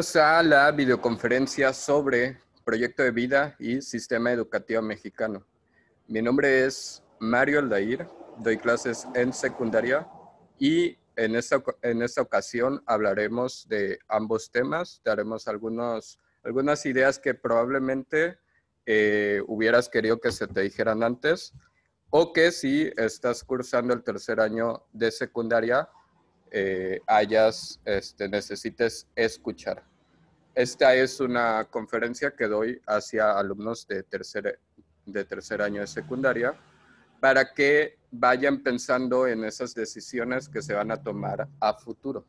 a 0.00 0.42
la 0.42 0.70
videoconferencia 0.72 1.74
sobre 1.74 2.38
proyecto 2.64 3.02
de 3.02 3.10
vida 3.10 3.54
y 3.58 3.82
sistema 3.82 4.32
educativo 4.32 4.80
mexicano. 4.80 5.44
Mi 6.08 6.22
nombre 6.22 6.64
es 6.64 7.02
Mario 7.18 7.58
Aldair, 7.58 8.08
doy 8.38 8.56
clases 8.56 9.06
en 9.14 9.34
secundaria 9.34 10.08
y 10.58 10.96
en 11.16 11.36
esta, 11.36 11.62
en 11.82 12.00
esta 12.00 12.22
ocasión 12.22 12.82
hablaremos 12.86 13.68
de 13.68 13.98
ambos 14.08 14.50
temas, 14.50 15.02
daremos 15.04 15.46
algunos, 15.46 16.18
algunas 16.44 16.86
ideas 16.86 17.18
que 17.18 17.34
probablemente 17.34 18.38
eh, 18.86 19.42
hubieras 19.48 19.90
querido 19.90 20.18
que 20.18 20.32
se 20.32 20.46
te 20.46 20.62
dijeran 20.62 21.02
antes 21.02 21.52
o 22.08 22.32
que 22.32 22.52
si 22.52 22.90
estás 22.96 23.44
cursando 23.44 23.92
el 23.92 24.02
tercer 24.02 24.40
año 24.40 24.82
de 24.94 25.10
secundaria 25.10 25.90
eh, 26.50 27.02
hayas, 27.06 27.78
este, 27.84 28.30
necesites 28.30 29.06
escuchar. 29.14 29.89
Esta 30.54 30.94
es 30.94 31.20
una 31.20 31.64
conferencia 31.70 32.34
que 32.34 32.48
doy 32.48 32.80
hacia 32.86 33.38
alumnos 33.38 33.86
de 33.86 34.02
tercer, 34.02 34.58
de 35.06 35.24
tercer 35.24 35.62
año 35.62 35.80
de 35.80 35.86
secundaria 35.86 36.58
para 37.20 37.52
que 37.52 37.98
vayan 38.10 38.62
pensando 38.62 39.26
en 39.26 39.44
esas 39.44 39.74
decisiones 39.74 40.48
que 40.48 40.62
se 40.62 40.74
van 40.74 40.90
a 40.90 41.02
tomar 41.02 41.48
a 41.60 41.74
futuro. 41.74 42.26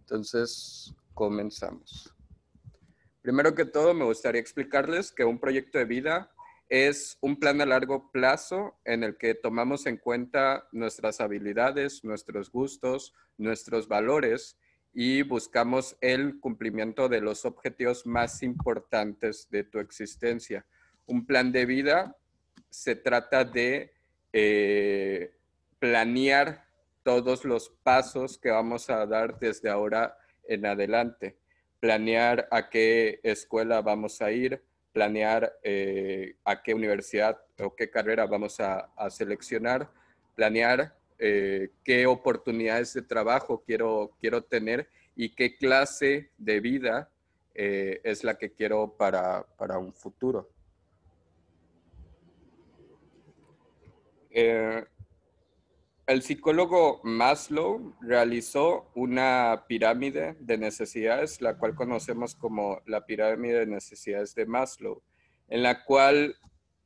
Entonces, 0.00 0.94
comenzamos. 1.14 2.14
Primero 3.22 3.54
que 3.54 3.64
todo, 3.64 3.94
me 3.94 4.04
gustaría 4.04 4.40
explicarles 4.40 5.10
que 5.10 5.24
un 5.24 5.38
proyecto 5.38 5.78
de 5.78 5.86
vida 5.86 6.30
es 6.68 7.16
un 7.22 7.38
plan 7.38 7.60
a 7.60 7.66
largo 7.66 8.10
plazo 8.10 8.76
en 8.84 9.02
el 9.02 9.16
que 9.16 9.34
tomamos 9.34 9.86
en 9.86 9.96
cuenta 9.96 10.68
nuestras 10.72 11.20
habilidades, 11.20 12.04
nuestros 12.04 12.50
gustos, 12.50 13.14
nuestros 13.38 13.88
valores 13.88 14.58
y 14.94 15.22
buscamos 15.22 15.96
el 16.00 16.38
cumplimiento 16.38 17.08
de 17.08 17.20
los 17.20 17.44
objetivos 17.44 18.06
más 18.06 18.42
importantes 18.42 19.48
de 19.50 19.64
tu 19.64 19.80
existencia. 19.80 20.64
Un 21.06 21.26
plan 21.26 21.50
de 21.50 21.66
vida 21.66 22.16
se 22.70 22.94
trata 22.94 23.44
de 23.44 23.92
eh, 24.32 25.32
planear 25.78 26.64
todos 27.02 27.44
los 27.44 27.70
pasos 27.82 28.38
que 28.38 28.50
vamos 28.50 28.88
a 28.88 29.04
dar 29.06 29.38
desde 29.38 29.68
ahora 29.68 30.16
en 30.48 30.64
adelante. 30.64 31.36
Planear 31.80 32.48
a 32.50 32.70
qué 32.70 33.20
escuela 33.22 33.82
vamos 33.82 34.22
a 34.22 34.30
ir, 34.30 34.62
planear 34.92 35.58
eh, 35.62 36.36
a 36.44 36.62
qué 36.62 36.72
universidad 36.72 37.38
o 37.58 37.74
qué 37.74 37.90
carrera 37.90 38.26
vamos 38.26 38.60
a, 38.60 38.88
seleccionar, 39.10 39.90
planear 40.34 40.96
eh, 41.26 41.70
qué 41.82 42.06
oportunidades 42.06 42.92
de 42.92 43.00
trabajo 43.00 43.62
quiero, 43.64 44.14
quiero 44.20 44.44
tener 44.44 44.90
y 45.16 45.30
qué 45.30 45.56
clase 45.56 46.30
de 46.36 46.60
vida 46.60 47.10
eh, 47.54 48.02
es 48.04 48.24
la 48.24 48.36
que 48.36 48.52
quiero 48.52 48.94
para, 48.98 49.46
para 49.56 49.78
un 49.78 49.94
futuro. 49.94 50.50
el 56.06 56.20
psicólogo 56.20 57.00
Maslow 57.04 57.94
realizó 58.02 58.90
una 58.94 59.64
pirámide 59.66 60.36
de 60.40 60.58
necesidades, 60.58 61.40
la 61.40 61.56
cual 61.56 61.74
conocemos 61.74 62.34
como 62.34 62.82
la 62.84 63.06
pirámide 63.06 63.60
de 63.60 63.66
necesidades 63.66 64.34
de 64.34 64.44
Maslow, 64.44 65.00
en 65.48 65.62
la 65.62 65.84
cual 65.84 66.36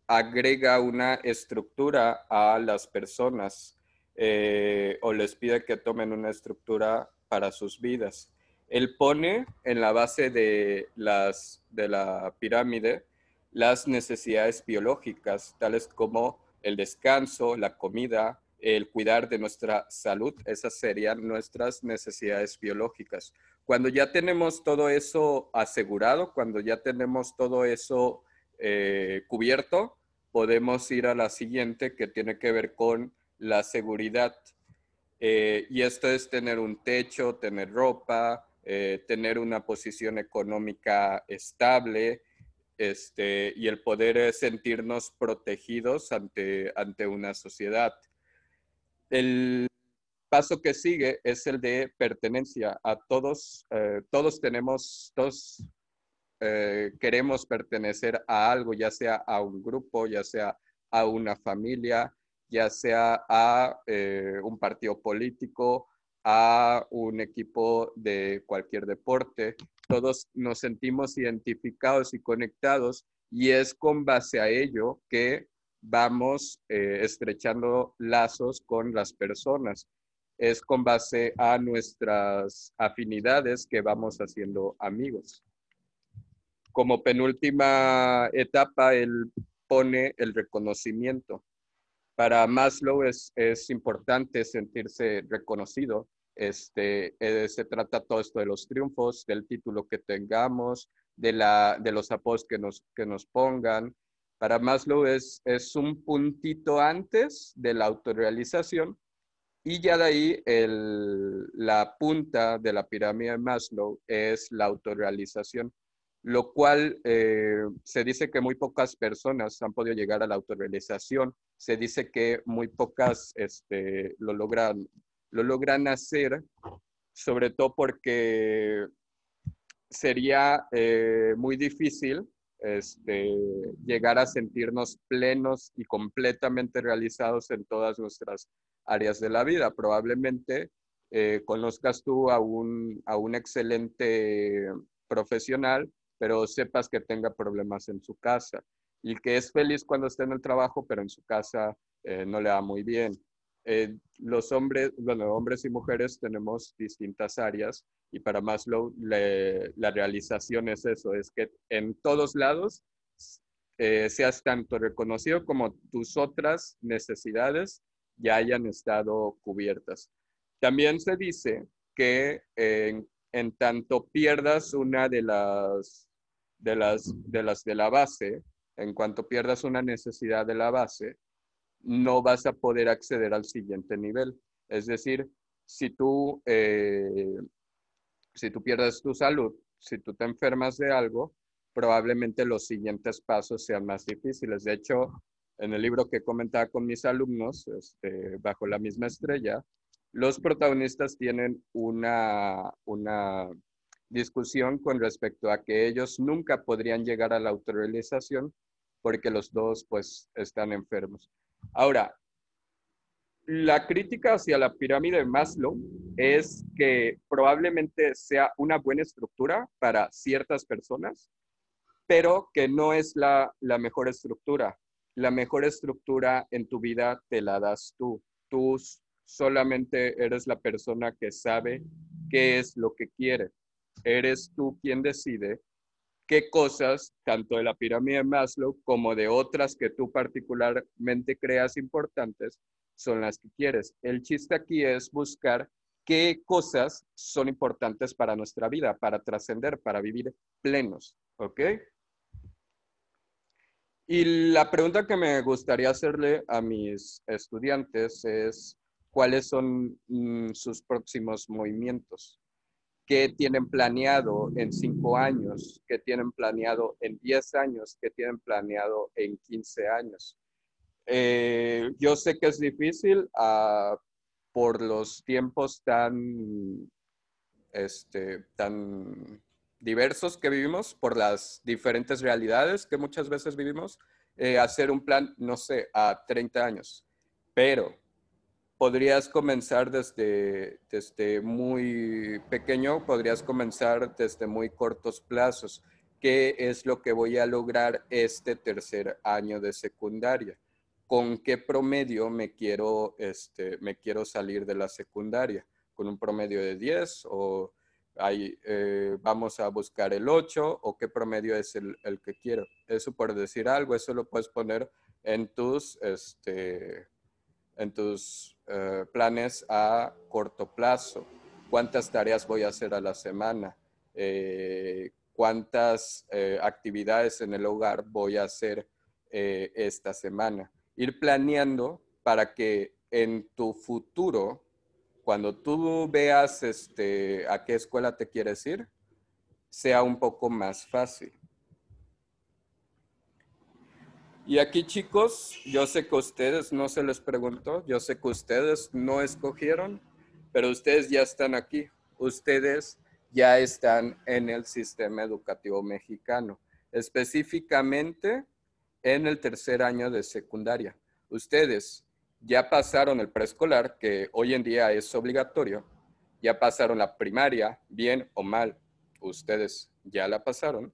agrega 0.07 0.79
una 0.79 1.15
estructura 1.15 2.27
a 2.29 2.59
las 2.59 2.87
personas 2.87 3.78
eh, 4.21 4.99
o 5.01 5.13
les 5.13 5.37
pide 5.37 5.65
que 5.65 5.77
tomen 5.77 6.13
una 6.13 6.31
estructura 6.31 7.09
para 7.29 7.53
sus 7.53 7.81
vidas. 7.81 8.29
Él 8.67 8.97
pone 8.97 9.47
en 9.63 9.81
la 9.81 9.93
base 9.93 10.31
de, 10.31 10.89
la 10.97 12.35
pirámide 12.41 13.07
las 13.53 13.87
necesidades 13.87 14.65
biológicas, 14.67 15.55
tales 15.61 15.87
como 15.87 16.41
el 16.63 16.75
descanso, 16.75 17.57
la 17.57 17.79
comida, 17.79 18.43
el 18.59 18.91
cuidar 18.91 19.29
de 19.29 19.39
nuestra 19.39 19.87
salud, 19.89 20.35
esas 20.47 20.75
serían 20.75 21.27
nuestras 21.27 21.85
necesidades 21.85 22.59
biológicas. 22.59 23.33
Cuando 23.65 23.89
ya 23.89 24.11
tenemos 24.11 24.65
todo 24.65 24.89
eso 24.89 25.49
asegurado, 25.53 26.35
cuando 26.35 26.59
ya 26.59 26.83
tenemos 26.83 27.37
todo 27.37 27.65
eso 27.65 28.25
eh, 28.59 29.23
cubierto, 29.29 29.97
podemos 30.33 30.91
ir 30.91 31.07
a 31.07 31.15
la 31.15 31.31
siguiente 31.31 31.95
que 31.95 32.09
tiene 32.09 32.37
que 32.39 32.51
ver 32.51 32.75
con 32.75 33.13
la 33.39 33.63
seguridad. 33.63 34.37
Eh, 35.21 35.67
y 35.71 35.83
esto 35.83 36.09
es 36.09 36.31
tener 36.31 36.59
un 36.59 36.83
techo, 36.83 37.37
tener 37.37 37.73
ropa, 37.73 38.47
eh, 38.63 39.05
tener 39.09 39.39
una 39.39 39.65
posición 39.65 40.19
económica 40.19 41.25
estable 41.27 42.23
este, 42.77 43.53
y 43.57 43.67
el 43.67 43.83
poder 43.83 44.33
sentirnos 44.33 45.13
protegidos 45.19 46.13
ante, 46.13 46.73
ante 46.77 47.07
una 47.07 47.35
sociedad. 47.35 47.95
El 49.11 49.67
paso 50.29 50.61
que 50.61 50.75
sigue 50.75 51.21
es 51.25 51.47
el 51.47 51.61
de 51.61 51.93
pertenencia. 51.97 52.79
A 52.85 52.97
todos, 52.97 53.67
eh, 53.71 54.03
todos 54.11 54.41
tenemos, 54.41 55.13
todos 55.15 55.65
queremos 57.01 57.45
pertenecer 57.47 58.23
a 58.29 58.53
algo, 58.53 58.73
ya 58.73 58.93
sea 58.93 59.17
a 59.17 59.43
un 59.43 59.61
grupo, 59.61 60.07
ya 60.07 60.23
sea 60.23 60.57
a 60.89 61.05
una 61.05 61.35
familia, 61.35 62.15
ya 62.49 62.71
sea 62.71 63.25
a 63.29 63.81
eh, 63.87 64.41
un 64.43 64.59
partido 64.59 65.01
político, 65.01 65.89
a 66.25 66.87
un 66.91 67.21
equipo 67.21 67.93
de 67.97 68.43
cualquier 68.47 68.87
deporte. 68.87 69.57
Todos 69.89 70.29
nos 70.35 70.59
sentimos 70.59 71.17
identificados 71.17 72.13
y 72.15 72.21
conectados 72.21 73.07
y 73.31 73.51
es 73.51 73.75
con 73.75 74.05
base 74.05 74.41
a 74.41 74.49
ello 74.49 75.01
que 75.09 75.47
vamos 75.81 76.61
eh, 76.69 77.01
estrechando 77.03 77.95
lazos 77.99 78.61
con 78.61 78.93
las 78.93 79.13
personas. 79.13 79.87
Es 80.39 80.61
con 80.61 80.85
base 80.85 81.33
a 81.37 81.59
nuestras 81.59 82.73
afinidades 82.79 83.67
que 83.67 83.81
vamos 83.81 84.19
haciendo 84.19 84.77
amigos. 84.79 85.43
Como 86.73 87.03
penúltima 87.03 88.31
etapa, 88.33 88.95
él 88.95 89.33
pone 89.67 90.15
el 90.17 90.33
reconocimiento. 90.35 91.43
Para 92.19 92.45
Maslow 92.49 93.05
es, 93.05 93.71
importante 93.71 94.45
sentirse 94.45 95.23
reconocido. 95.29 96.09
Este, 96.35 97.15
eh, 97.21 97.49
se 97.49 97.65
trata 97.65 98.01
todo 98.01 98.19
esto 98.19 98.41
de 98.41 98.47
los 98.47 98.67
triunfos, 98.67 99.25
del 99.25 99.47
título 99.47 99.87
que 99.87 99.99
tengamos, 99.99 100.91
de, 101.15 101.33
la, 101.33 101.79
de 101.81 101.93
los 101.93 102.11
apodos 102.11 102.45
que 102.49 102.59
nos, 102.59 102.83
que 102.97 103.07
nos 103.07 103.25
pongan, 103.25 103.95
para 104.39 104.59
Maslow 104.59 105.07
es, 105.07 105.41
es 105.45 105.77
un 105.77 106.03
puntito 106.03 106.81
antes 106.81 107.53
de 107.55 107.75
la 107.75 107.87
autorrealización 107.87 108.99
y 109.63 109.81
ya 109.81 109.97
de 109.97 110.05
ahí 110.05 110.43
la 111.55 111.95
punta 112.01 112.59
de 112.59 112.73
la 112.73 112.85
pirámide 112.85 113.31
de 113.31 113.39
Maslow 113.39 114.01
es 114.09 114.49
la 114.51 114.65
autorrealización, 114.65 115.73
lo 116.23 116.53
cual 116.53 116.99
eh, 117.05 117.63
se 117.85 118.05
dice 118.05 118.31
que 118.31 118.41
muy 118.41 118.55
pocas 118.55 118.97
personas 118.97 119.61
han 119.63 119.73
podido 119.73 119.95
llegar 119.95 120.23
a 120.23 120.27
la 120.27 120.35
autorrealización. 120.35 121.35
Se 121.57 121.77
dice 121.77 122.11
que 122.11 122.43
muy 122.45 122.69
pocas 122.69 123.33
este, 123.37 124.15
lo, 124.19 124.33
logran, 124.33 124.87
lo 125.31 125.43
logran 125.43 125.89
hacer, 125.89 126.43
sobre 127.13 127.51
todo 127.51 127.75
porque 127.75 128.87
sería 129.91 130.67
eh, 130.73 131.35
muy 131.37 131.57
difícil 131.57 132.29
este, 132.61 133.31
llegar 133.85 134.19
a 134.19 134.27
sentirnos 134.27 134.99
plenos 135.09 135.73
y 135.77 135.85
completamente 135.85 136.81
realizados 136.81 137.51
en 137.51 137.65
todas 137.65 137.99
nuestras 137.99 138.49
áreas 138.85 139.21
de 139.21 139.31
la 139.31 139.45
vida. 139.45 139.71
Probablemente 139.71 140.71
eh, 141.11 141.43
conozcas 141.45 142.03
tú 142.03 142.31
a 142.31 142.41
un, 142.41 143.01
a 143.07 143.17
un 143.17 143.35
excelente 143.35 144.67
profesional, 145.07 145.91
pero 146.19 146.47
sepas 146.47 146.89
que 146.89 147.01
tenga 147.01 147.33
problemas 147.35 147.89
en 147.89 148.03
su 148.03 148.15
casa 148.17 148.63
y 149.03 149.17
que 149.17 149.37
es 149.37 149.53
feliz 149.53 149.85
cuando 149.85 150.07
está 150.07 150.25
en 150.25 150.33
el 150.33 150.41
trabajo, 150.41 150.85
pero 150.87 151.03
en 151.03 151.09
su 151.09 151.23
casa 151.23 151.77
eh, 152.05 152.25
no 152.27 152.41
le 152.41 152.51
va 152.51 152.61
muy 152.61 152.83
bien. 152.83 153.13
Eh, 153.65 153.97
los 154.19 154.51
hombres, 154.53 154.93
bueno, 154.97 155.33
hombres 155.33 155.65
y 155.65 155.71
mujeres 155.71 156.19
tenemos 156.19 156.75
distintas 156.79 157.39
áreas 157.39 157.85
y 158.11 158.21
para 158.21 158.41
Maslow 158.41 158.95
la 158.99 159.91
realización 159.91 160.69
es 160.71 160.87
eso, 160.87 161.13
es 161.13 161.31
que 161.31 161.51
en 161.69 161.95
todos 162.03 162.35
lados 162.35 162.83
eh, 163.77 164.09
seas 164.09 164.43
tanto 164.43 164.79
reconocido 164.79 165.45
como 165.45 165.75
tus 165.93 166.17
otras 166.17 166.79
necesidades 166.81 167.83
ya 168.17 168.37
hayan 168.37 168.67
estado 168.67 169.37
cubiertas. 169.43 170.11
También 170.61 170.99
se 170.99 171.17
dice 171.17 171.69
que 171.95 172.41
en, 172.57 173.07
tanto 173.59 174.09
pierdas 174.09 174.73
una 174.73 175.09
de 175.09 175.23
las, 175.23 176.08
de 176.59 176.77
las 176.77 177.13
de 177.31 177.43
las 177.43 177.65
de 177.65 177.75
la 177.75 177.89
base, 177.91 178.43
en 178.77 178.95
cuanto 178.95 179.27
pierdas 179.27 179.65
una 179.65 179.83
necesidad 179.83 180.47
de 180.47 180.55
la 180.55 180.71
base, 180.71 181.17
no 181.83 182.23
vas 182.23 182.47
a 182.47 182.53
poder 182.53 182.89
acceder 182.89 183.35
al 183.35 183.45
siguiente 183.45 183.97
nivel. 183.97 184.39
Es 184.69 184.87
decir, 184.87 185.29
si 185.65 185.91
tú, 185.91 186.43
eh, 186.47 187.37
si 188.35 188.51
tú 188.51 188.63
pierdes 188.63 189.03
tu 189.03 189.15
salud, 189.15 189.55
si 189.79 189.99
tú 189.99 190.15
te 190.15 190.25
enfermas 190.25 190.77
de 190.77 190.93
algo, 190.93 191.35
probablemente 191.73 192.45
los 192.45 192.67
siguientes 192.67 193.21
pasos 193.21 193.65
sean 193.65 193.87
más 193.87 194.05
difíciles. 194.05 194.65
De 194.65 194.73
hecho, 194.73 195.23
en 195.59 195.75
el 195.75 195.83
libro 195.83 196.09
que 196.09 196.23
comentaba 196.23 196.67
con 196.67 196.87
mis 196.87 197.05
alumnos, 197.05 197.67
este, 197.69 198.37
Bajo 198.39 198.67
la 198.67 198.79
misma 198.79 199.07
estrella, 199.07 199.63
los 200.13 200.41
protagonistas 200.41 201.17
tienen 201.17 201.63
una, 201.73 202.73
una 202.85 203.49
discusión 204.09 204.79
con 204.79 205.01
respecto 205.01 205.51
a 205.51 205.63
que 205.63 205.87
ellos 205.87 206.19
nunca 206.19 206.63
podrían 206.63 207.05
llegar 207.05 207.33
a 207.33 207.41
la 207.41 207.51
autorrealización 207.51 208.53
porque 209.03 209.31
los 209.31 209.53
dos 209.53 209.85
pues 209.89 210.29
están 210.35 210.73
enfermos. 210.73 211.31
Ahora, 211.73 212.15
la 213.47 213.87
crítica 213.87 214.35
hacia 214.35 214.59
la 214.59 214.75
pirámide 214.75 215.19
de 215.19 215.25
Maslow 215.25 215.77
es 216.17 216.65
que 216.77 217.19
probablemente 217.29 218.15
sea 218.15 218.53
una 218.59 218.77
buena 218.79 219.03
estructura 219.03 219.67
para 219.79 220.11
ciertas 220.13 220.65
personas, 220.67 221.31
pero 222.07 222.51
que 222.53 222.69
no 222.69 222.93
es 222.93 223.17
la, 223.17 223.51
la 223.61 223.79
mejor 223.79 224.09
estructura. 224.09 224.79
La 225.15 225.31
mejor 225.31 225.65
estructura 225.65 226.47
en 226.51 226.69
tu 226.69 226.79
vida 226.79 227.23
te 227.29 227.41
la 227.41 227.59
das 227.59 227.95
tú. 227.97 228.23
Tú 228.51 228.77
solamente 229.25 230.23
eres 230.23 230.47
la 230.47 230.59
persona 230.59 231.15
que 231.19 231.33
sabe 231.33 231.83
qué 232.31 232.59
es 232.59 232.77
lo 232.77 232.95
que 232.95 233.09
quiere. 233.09 233.51
Eres 234.05 234.53
tú 234.55 234.79
quien 234.81 235.03
decide 235.03 235.61
qué 236.27 236.51
cosas, 236.51 237.15
tanto 237.25 237.57
de 237.57 237.65
la 237.65 237.75
pirámide 237.75 238.19
de 238.19 238.25
Maslow 238.25 238.79
como 238.85 239.15
de 239.15 239.29
otras 239.29 239.75
que 239.75 239.91
tú 239.91 240.13
particularmente 240.13 241.37
creas 241.39 241.77
importantes, 241.77 242.61
son 242.97 243.21
las 243.23 243.39
que 243.39 243.49
quieres. 243.57 243.95
El 244.03 244.23
chiste 244.23 244.55
aquí 244.55 244.85
es 244.85 245.11
buscar 245.11 245.69
qué 246.05 246.43
cosas 246.45 247.07
son 247.15 247.49
importantes 247.49 248.15
para 248.15 248.37
nuestra 248.37 248.69
vida, 248.69 248.97
para 248.97 249.23
trascender, 249.23 249.79
para 249.81 250.01
vivir 250.01 250.35
plenos, 250.61 251.17
¿ok? 251.37 251.61
Y 254.07 254.53
la 254.53 254.71
pregunta 254.71 255.07
que 255.07 255.17
me 255.17 255.41
gustaría 255.43 255.91
hacerle 255.91 256.43
a 256.49 256.63
mis 256.63 257.23
estudiantes 257.27 258.25
es, 258.25 258.79
¿cuáles 259.11 259.49
son 259.49 259.99
mm, 260.09 260.55
sus 260.55 260.83
próximos 260.83 261.49
movimientos? 261.51 262.38
Qué 263.09 263.31
tienen 263.31 263.67
planeado 263.71 264.53
en 264.55 264.71
cinco 264.71 265.17
años, 265.17 265.83
qué 265.89 265.99
tienen 265.99 266.31
planeado 266.31 266.99
en 267.01 267.19
diez 267.21 267.55
años, 267.55 267.97
qué 268.01 268.11
tienen 268.11 268.39
planeado 268.39 269.11
en 269.17 269.39
quince 269.39 269.89
años. 269.89 270.37
Eh, 271.07 271.91
yo 271.99 272.15
sé 272.17 272.39
que 272.39 272.49
es 272.49 272.61
difícil 272.61 273.27
ah, 273.35 273.97
por 274.53 274.83
los 274.83 275.25
tiempos 275.25 275.83
tan, 275.83 276.91
este, 277.73 278.45
tan 278.57 279.43
diversos 279.81 280.37
que 280.37 280.51
vivimos, 280.51 280.95
por 280.95 281.17
las 281.17 281.63
diferentes 281.65 282.21
realidades 282.21 282.85
que 282.85 282.99
muchas 282.99 283.31
veces 283.31 283.57
vivimos, 283.57 283.99
eh, 284.37 284.59
hacer 284.59 284.91
un 284.91 285.03
plan, 285.03 285.35
no 285.39 285.57
sé, 285.57 285.89
a 285.95 286.25
30 286.29 286.63
años. 286.63 287.07
Pero 287.55 287.97
podrías 288.79 289.29
comenzar 289.29 289.91
desde, 289.91 290.79
desde 290.89 291.41
muy 291.41 292.41
pequeño, 292.49 293.05
podrías 293.05 293.43
comenzar 293.43 294.15
desde 294.17 294.47
muy 294.47 294.71
cortos 294.71 295.21
plazos. 295.21 295.83
¿Qué 296.21 296.55
es 296.59 296.87
lo 296.87 297.03
que 297.03 297.13
voy 297.13 297.39
a 297.39 297.47
lograr 297.47 298.07
este 298.09 298.55
tercer 298.55 299.19
año 299.25 299.61
de 299.61 299.73
secundaria? 299.73 300.57
¿Con 301.07 301.39
qué 301.39 301.59
promedio 301.59 302.31
me 302.31 302.53
quiero, 302.53 303.17
este, 303.19 303.79
me 303.79 303.97
quiero 303.97 304.25
salir 304.25 304.65
de 304.65 304.77
la 304.77 304.89
secundaria? 304.89 305.67
¿Con 305.95 306.07
un 306.07 306.19
promedio 306.19 306.61
de 306.61 306.77
10 306.77 307.23
o 307.31 307.73
hay, 308.17 308.59
eh, 308.65 309.17
vamos 309.21 309.59
a 309.59 309.69
buscar 309.69 310.13
el 310.13 310.29
8 310.29 310.81
o 310.83 310.97
qué 310.97 311.09
promedio 311.09 311.57
es 311.57 311.75
el, 311.75 311.97
el, 312.05 312.21
que 312.21 312.35
quiero? 312.35 312.65
Eso 312.87 313.13
por 313.13 313.35
decir 313.35 313.69
algo, 313.69 313.95
eso 313.95 314.15
lo 314.15 314.29
puedes 314.29 314.49
poner 314.49 314.89
en 315.25 315.49
tus, 315.49 315.99
este, 316.03 317.09
en 317.79 317.93
tus 317.93 318.57
eh, 318.67 319.07
planes 319.13 319.65
a 319.69 320.13
corto 320.29 320.67
plazo. 320.67 321.25
¿Cuántas 321.71 322.11
tareas 322.11 322.47
voy 322.47 322.65
a 322.65 322.69
hacer 322.69 322.93
a 322.93 323.01
la 323.01 323.15
semana? 323.15 323.77
Eh, 324.15 325.13
¿Cuántas 325.33 326.27
eh, 326.31 326.59
actividades 326.61 327.41
en 327.41 327.55
el 327.55 327.65
hogar 327.65 328.05
voy 328.05 328.37
a 328.37 328.45
hacer 328.45 328.87
esta 329.31 330.13
semana? 330.15 330.73
Ir 330.97 331.21
planeando 331.21 332.03
para 332.23 332.55
que 332.55 332.97
en 333.11 333.49
tu 333.55 333.75
futuro, 333.75 334.65
cuando 335.23 335.55
tú 335.55 336.09
veas 336.11 336.63
este, 336.63 337.47
a 337.47 337.63
qué 337.63 337.75
escuela 337.75 338.17
te 338.17 338.29
quieres 338.29 338.67
ir, 338.67 338.89
sea 339.69 340.03
un 340.03 340.19
poco 340.19 340.51
más 340.51 340.87
fácil. 340.87 341.33
Y 344.49 344.61
aquí 344.61 344.83
chicos, 344.87 345.61
yo 345.67 345.87
sé 345.87 346.07
que 346.09 346.15
ustedes 346.15 346.73
no 346.73 346.89
se 346.89 347.03
les 347.03 347.21
preguntó, 347.21 347.85
yo 347.85 348.01
sé 348.01 348.19
que 348.19 348.29
ustedes 348.29 348.89
no 348.95 349.21
escogieron, 349.21 350.01
pero 350.53 350.71
ustedes 350.71 351.11
ya 351.11 351.21
están 351.21 351.55
aquí, 351.55 351.87
ustedes 352.17 352.97
ya 353.31 353.59
están 353.59 354.19
en 354.25 354.49
el 354.49 354.65
sistema 354.65 355.23
educativo 355.23 355.83
mexicano, 355.83 356.59
específicamente 356.91 358.47
en 359.03 359.27
el 359.27 359.39
tercer 359.39 359.83
año 359.83 360.11
de 360.11 360.23
secundaria. 360.23 360.97
Ustedes 361.29 362.03
ya 362.41 362.71
pasaron 362.71 363.21
el 363.21 363.29
preescolar, 363.29 363.99
que 363.99 364.31
hoy 364.33 364.55
en 364.55 364.63
día 364.63 364.91
es 364.93 365.15
obligatorio, 365.15 365.85
ya 366.41 366.59
pasaron 366.59 366.97
la 366.97 367.19
primaria, 367.19 367.79
bien 367.91 368.27
o 368.33 368.43
mal, 368.43 368.79
ustedes 369.21 369.91
ya 370.05 370.27
la 370.27 370.43
pasaron 370.43 370.91